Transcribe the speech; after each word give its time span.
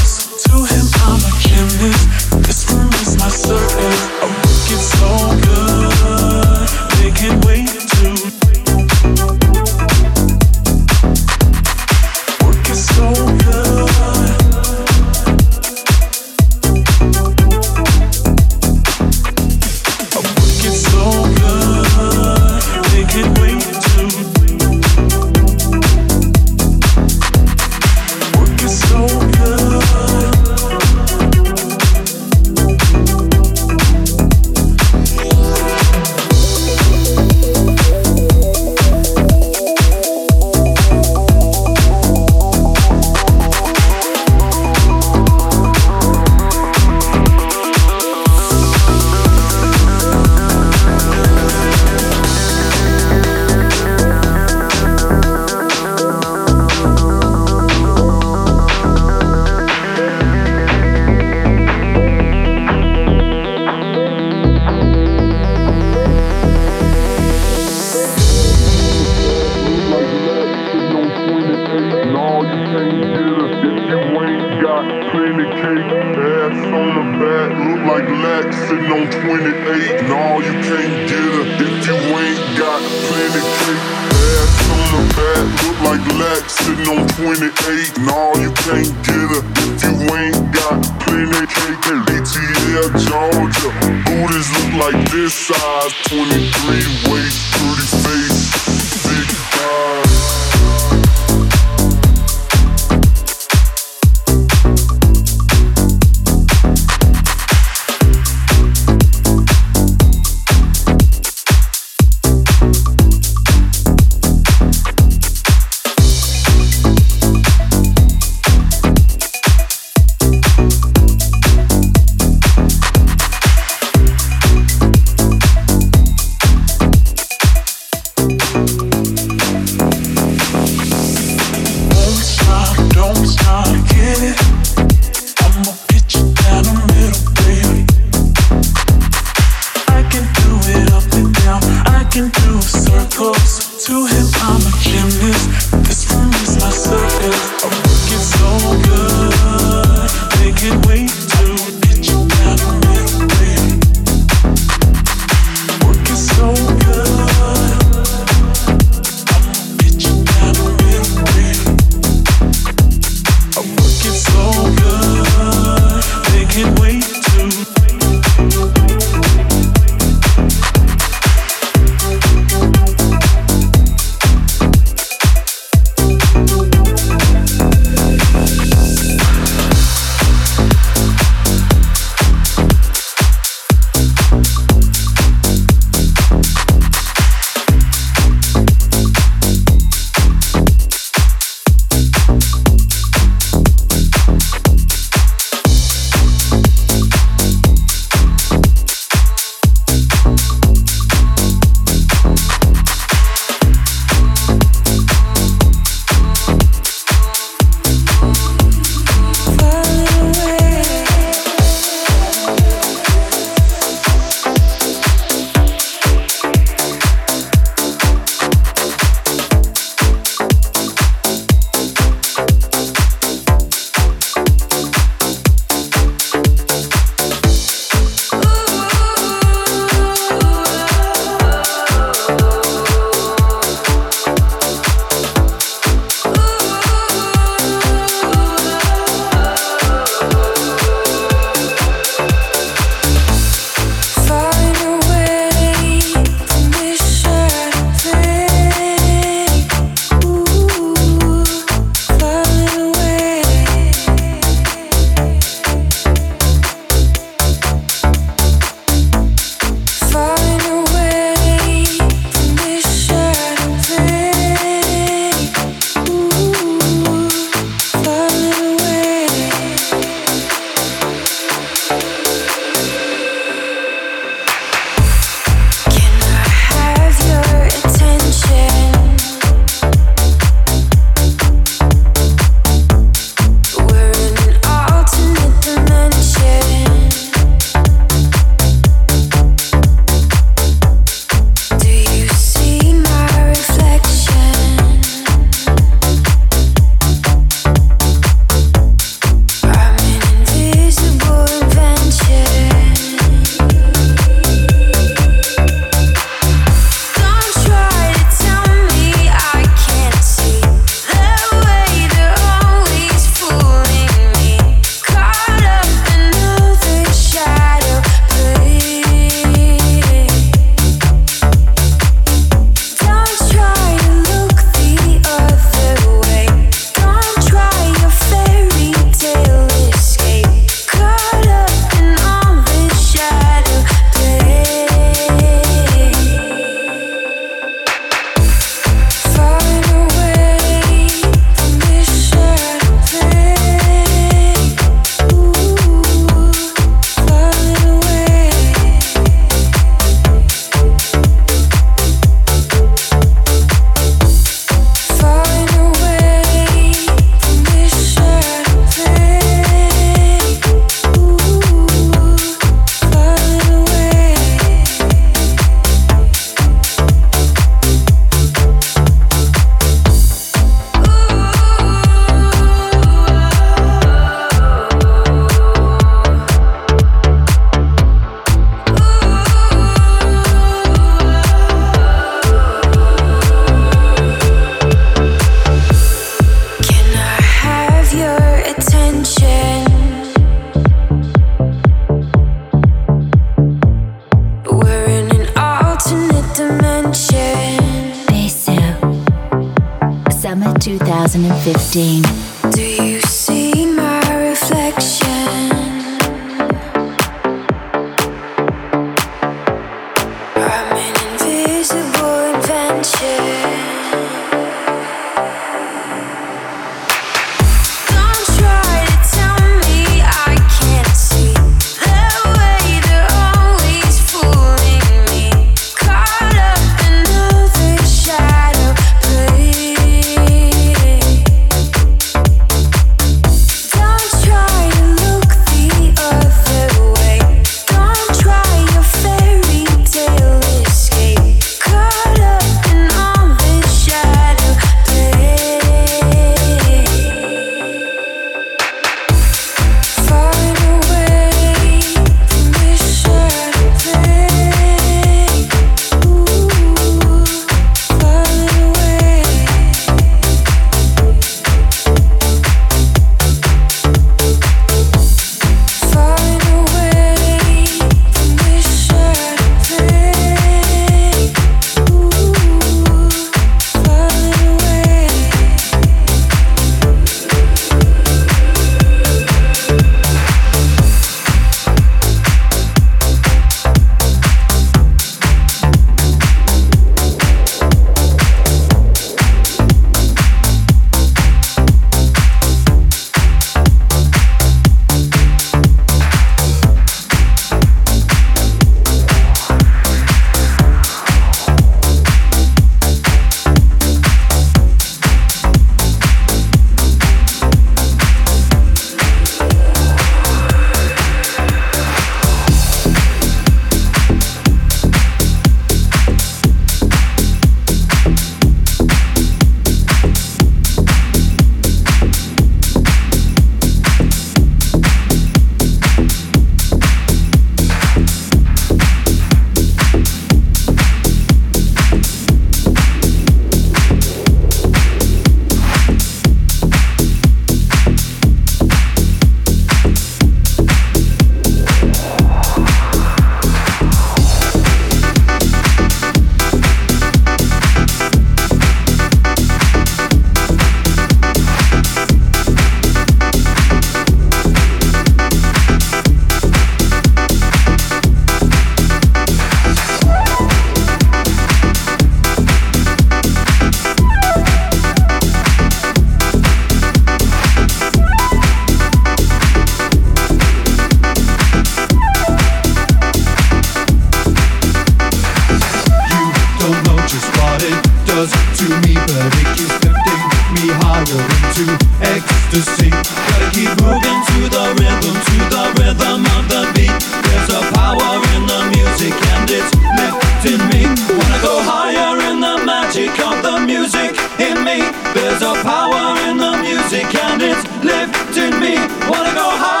To 578.81 578.89
me, 579.05 579.13
but 579.13 579.45
it 579.61 579.67
keeps 579.77 579.93
lifting 580.01 580.41
me 580.73 580.89
higher 581.05 581.41
into 581.53 581.85
ecstasy. 582.33 583.09
Gotta 583.13 583.69
keep 583.77 583.93
moving 584.01 584.39
to 584.49 584.59
the 584.73 584.85
rhythm, 584.97 585.35
to 585.49 585.57
the 585.69 585.83
rhythm 586.01 586.41
of 586.57 586.63
the 586.65 586.81
beat. 586.97 587.13
There's 587.45 587.69
a 587.77 587.81
power 587.93 588.33
in 588.57 588.63
the 588.65 588.81
music 588.89 589.37
and 589.53 589.69
it's 589.69 589.91
lifting 590.17 590.81
me. 590.89 591.05
Wanna 591.37 591.59
go 591.61 591.77
higher 591.85 592.33
in 592.49 592.59
the 592.59 592.81
magic 592.83 593.37
of 593.45 593.61
the 593.61 593.85
music 593.85 594.33
in 594.57 594.83
me. 594.83 595.05
There's 595.35 595.61
a 595.61 595.73
power 595.85 596.41
in 596.49 596.57
the 596.57 596.73
music 596.81 597.29
and 597.37 597.61
it's 597.61 597.85
lifting 598.01 598.79
me. 598.81 598.97
Wanna 599.29 599.53
go 599.53 599.69
higher. 599.77 600.00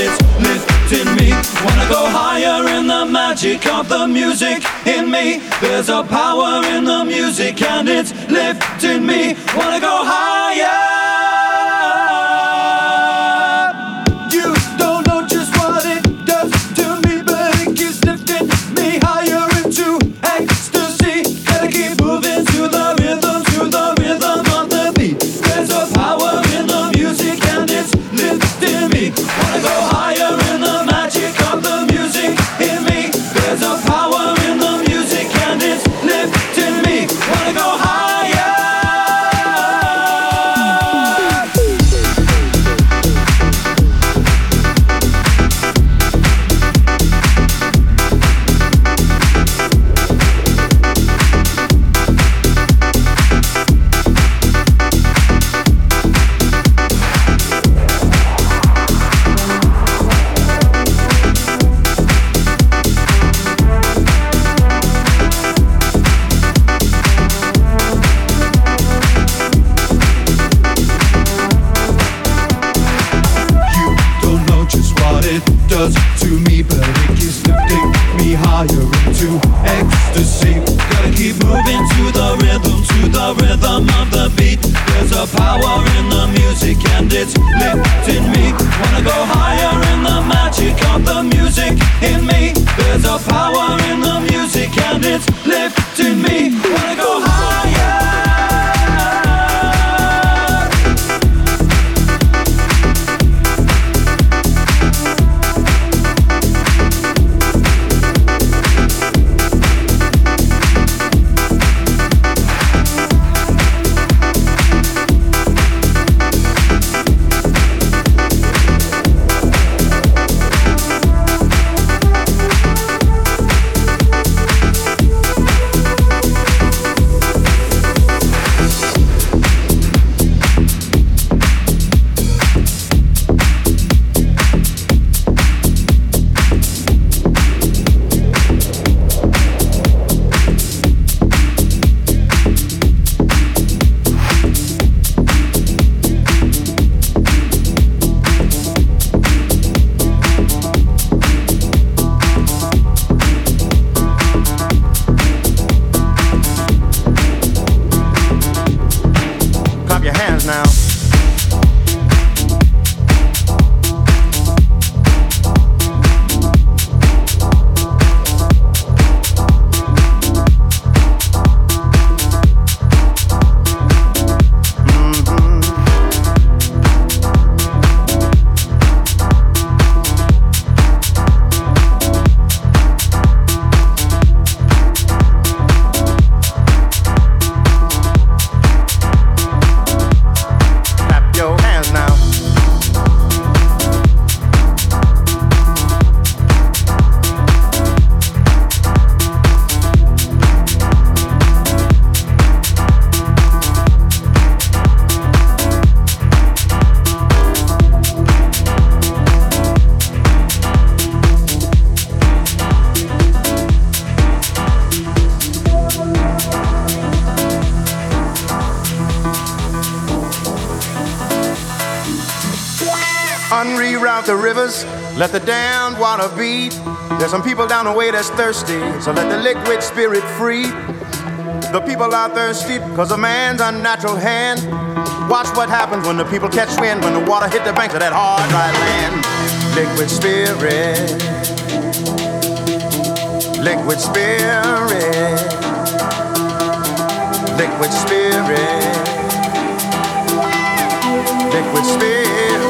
It's 0.00 0.20
lifting 0.40 1.08
me. 1.16 1.30
Wanna 1.64 1.88
go 1.88 2.02
higher 2.06 2.66
in 2.76 2.86
the 2.86 3.04
magic 3.04 3.66
of 3.66 3.88
the 3.88 4.06
music 4.06 4.64
in 4.86 5.10
me. 5.10 5.40
There's 5.60 5.88
a 5.88 6.02
power 6.02 6.64
in 6.64 6.84
the 6.84 7.04
music 7.04 7.60
and 7.62 7.88
it's 7.88 8.12
lifting 8.28 9.04
me. 9.06 9.36
Wanna 9.56 9.80
go 9.80 9.96
higher. 10.04 11.00
Unreroute 223.52 224.26
the 224.26 224.36
rivers, 224.36 224.84
let 225.18 225.32
the 225.32 225.40
dammed 225.40 225.98
water 225.98 226.28
beat. 226.38 226.70
There's 227.18 227.32
some 227.32 227.42
people 227.42 227.66
down 227.66 227.84
the 227.84 227.92
way 227.92 228.12
that's 228.12 228.30
thirsty, 228.30 228.78
so 229.00 229.10
let 229.10 229.28
the 229.28 229.38
liquid 229.38 229.82
spirit 229.82 230.22
free. 230.38 230.66
The 231.72 231.82
people 231.84 232.14
are 232.14 232.28
thirsty 232.28 232.78
because 232.78 233.10
of 233.10 233.18
man's 233.18 233.60
unnatural 233.60 234.14
hand. 234.14 234.60
Watch 235.28 235.48
what 235.56 235.68
happens 235.68 236.06
when 236.06 236.16
the 236.16 236.24
people 236.26 236.48
catch 236.48 236.80
wind, 236.80 237.02
when 237.02 237.12
the 237.12 237.28
water 237.28 237.48
hit 237.48 237.64
the 237.64 237.72
banks 237.72 237.94
of 237.94 237.98
that 237.98 238.12
hard, 238.12 238.48
dry 238.50 238.70
land. 238.70 239.40
Liquid 239.74 240.08
spirit. 240.08 241.10
Liquid 243.58 243.98
spirit. 243.98 245.40
Liquid 247.58 247.92
spirit. 247.92 248.90
Liquid 251.52 251.84
spirit. 251.84 252.69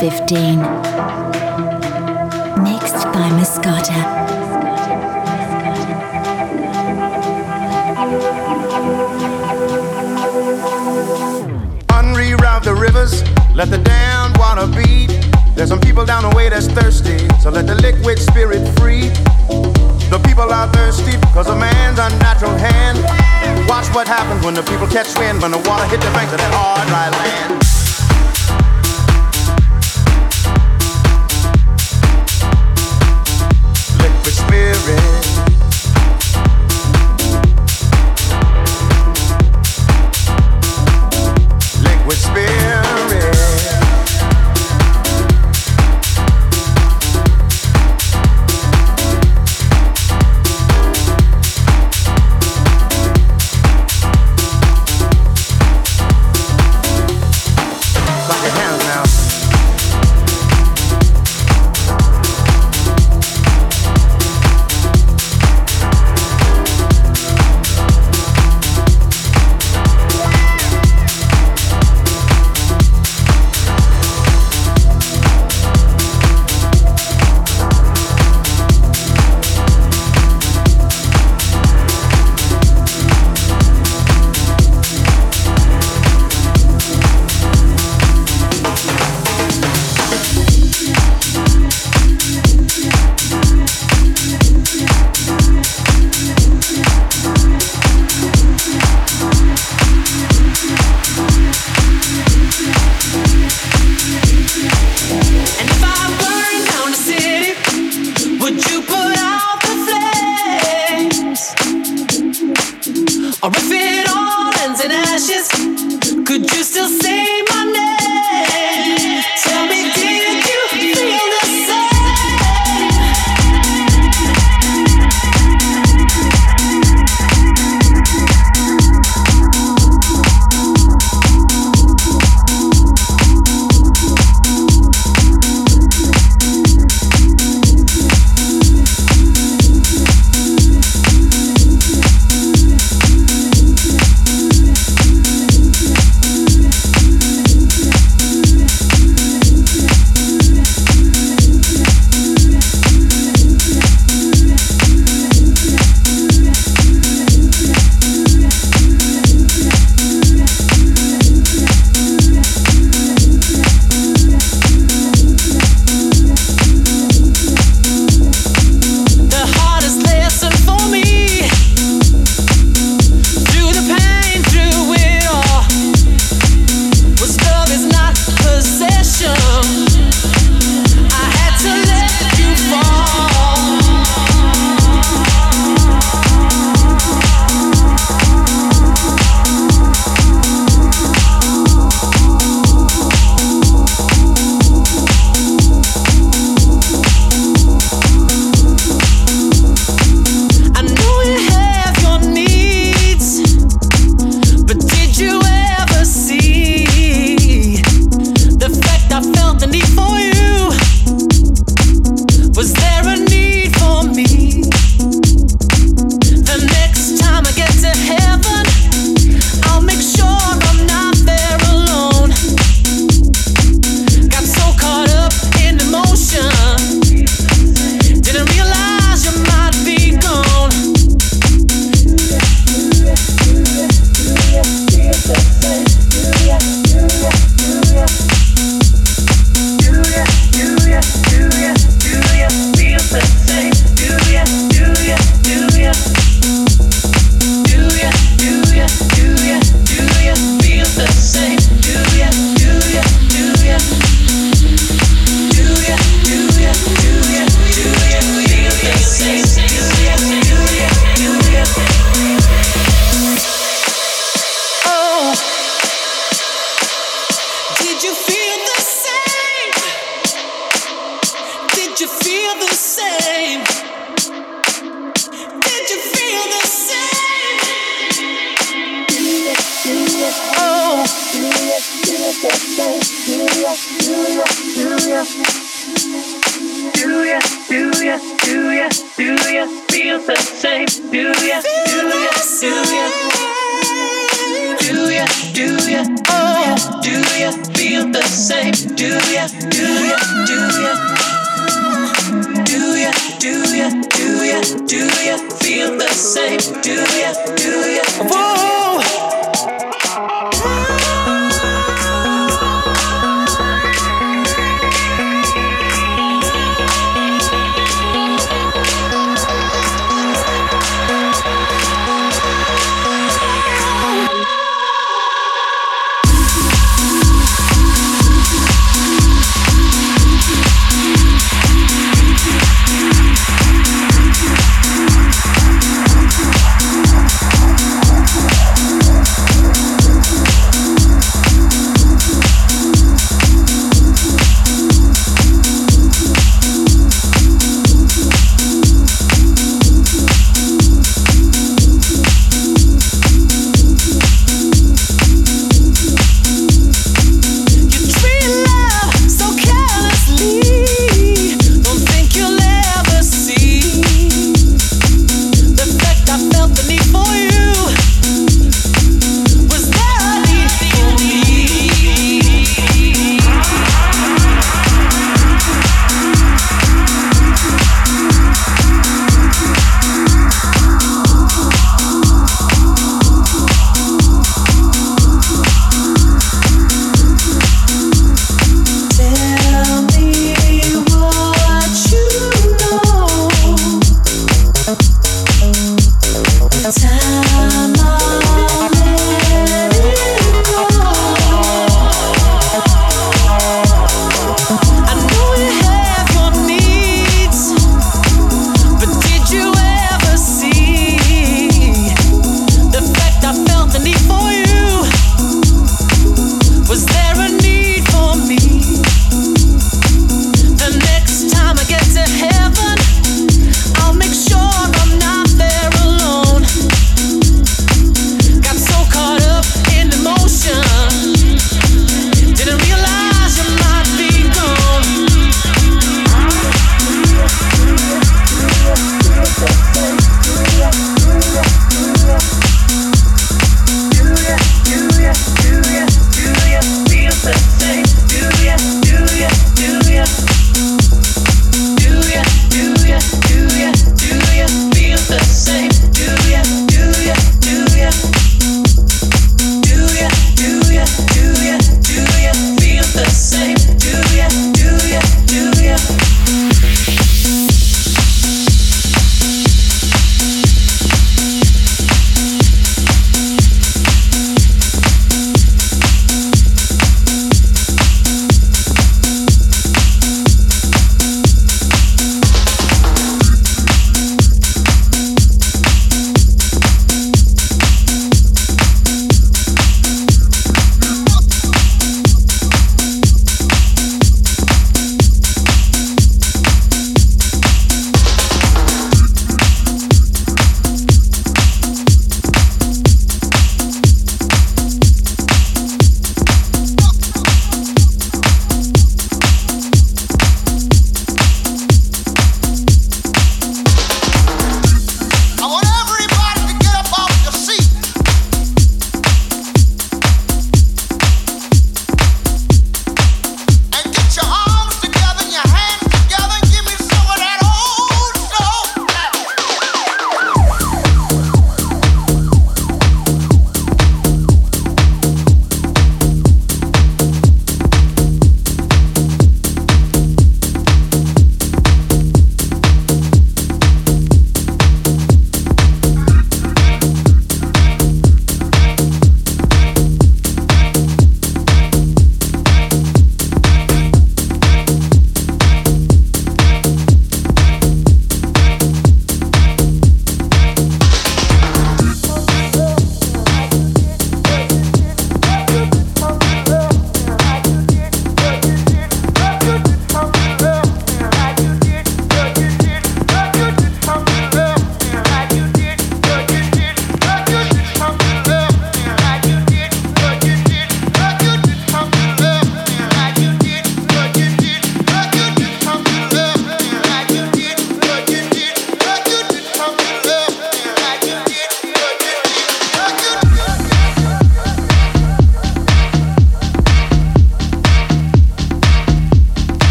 15. 0.00 0.58
Mixed 2.62 3.04
by 3.14 3.30
Mascota. 3.32 3.96
Unreroute 11.88 12.62
the 12.64 12.74
rivers, 12.74 13.22
let 13.54 13.70
the 13.70 13.78
down 13.78 14.34
water 14.34 14.66
beat. 14.66 15.08
There's 15.54 15.70
some 15.70 15.80
people 15.80 16.04
down 16.04 16.28
the 16.28 16.36
way 16.36 16.50
that's 16.50 16.66
thirsty, 16.66 17.16
so 17.40 17.48
let 17.48 17.66
the 17.66 17.76
liquid 17.76 18.18
spirit 18.18 18.68
free. 18.78 19.08
The 20.10 20.20
people 20.26 20.52
are 20.52 20.70
thirsty 20.72 21.16
because 21.16 21.48
a 21.48 21.56
man's 21.56 21.98
unnatural 21.98 22.52
hand. 22.58 22.98
Watch 23.66 23.86
what 23.94 24.06
happens 24.06 24.44
when 24.44 24.52
the 24.52 24.62
people 24.62 24.86
catch 24.88 25.18
wind, 25.18 25.40
when 25.40 25.52
the 25.52 25.62
water 25.66 25.86
hit 25.86 26.00
the 26.00 26.10
banks 26.12 26.32
of 26.32 26.38
that 26.38 26.52
hard, 26.52 26.86
dry 26.88 27.08
land. 27.08 27.85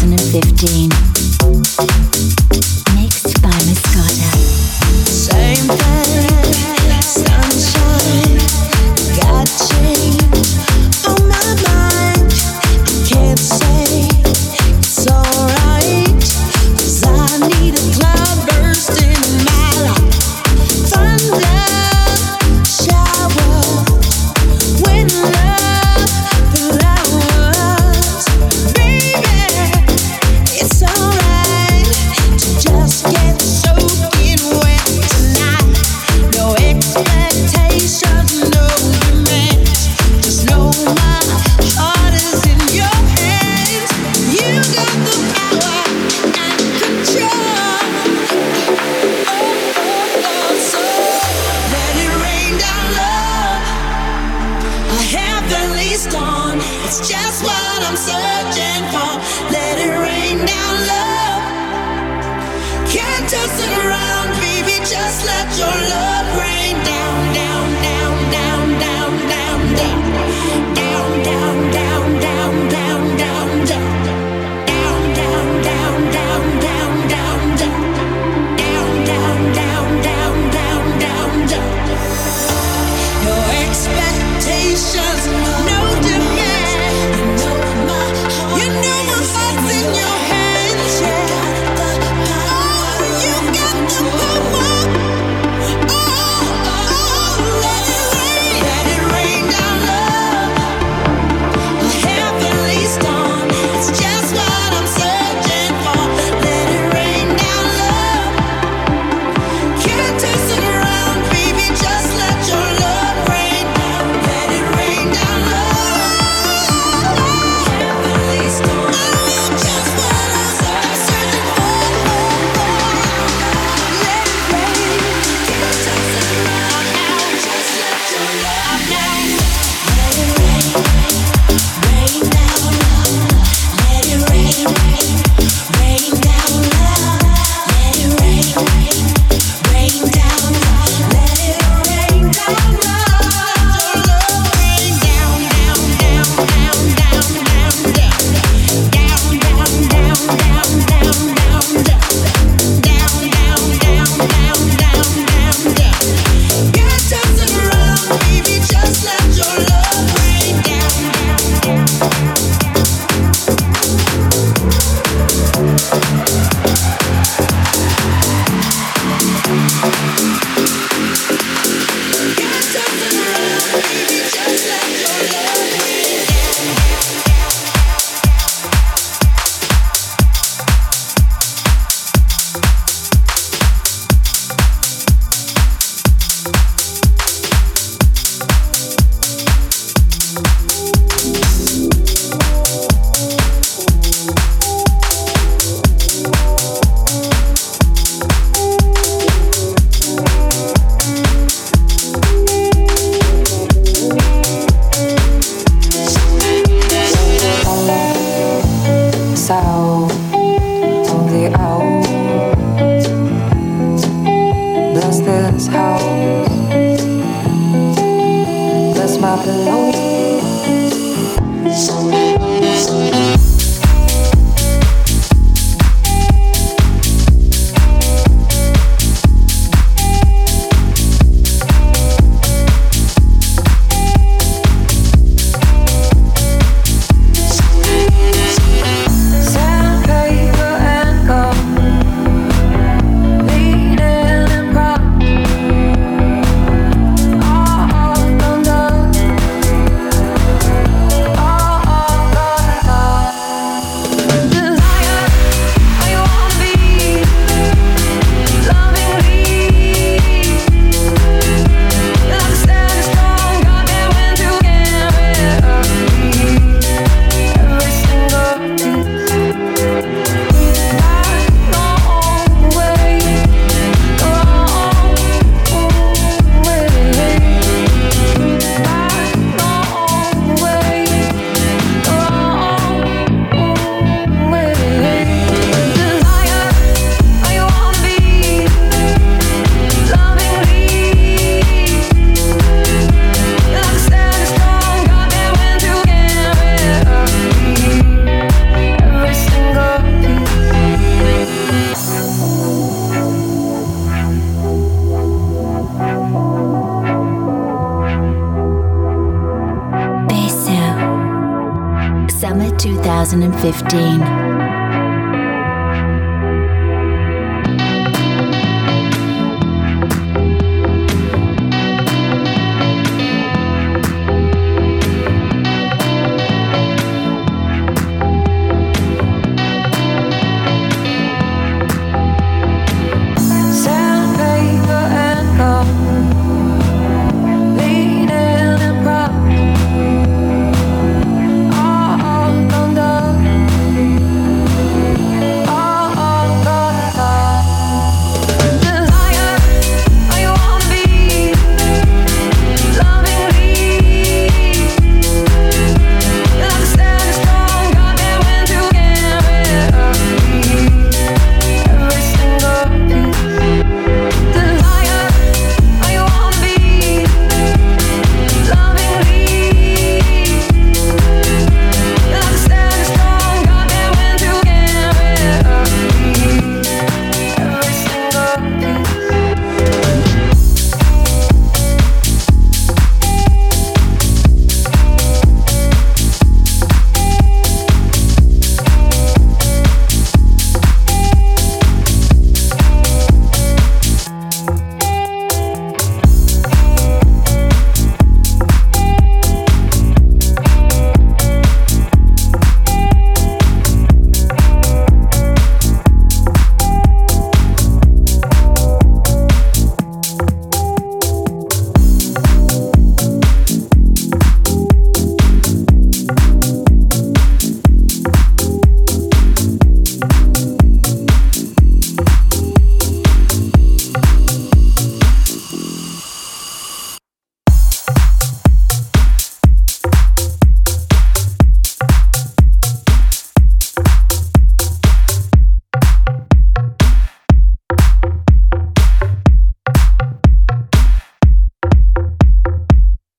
2015. 0.00 0.88
Mixed 2.94 3.42
by 3.42 3.56
Mascota. 3.66 4.30
Same 5.06 5.85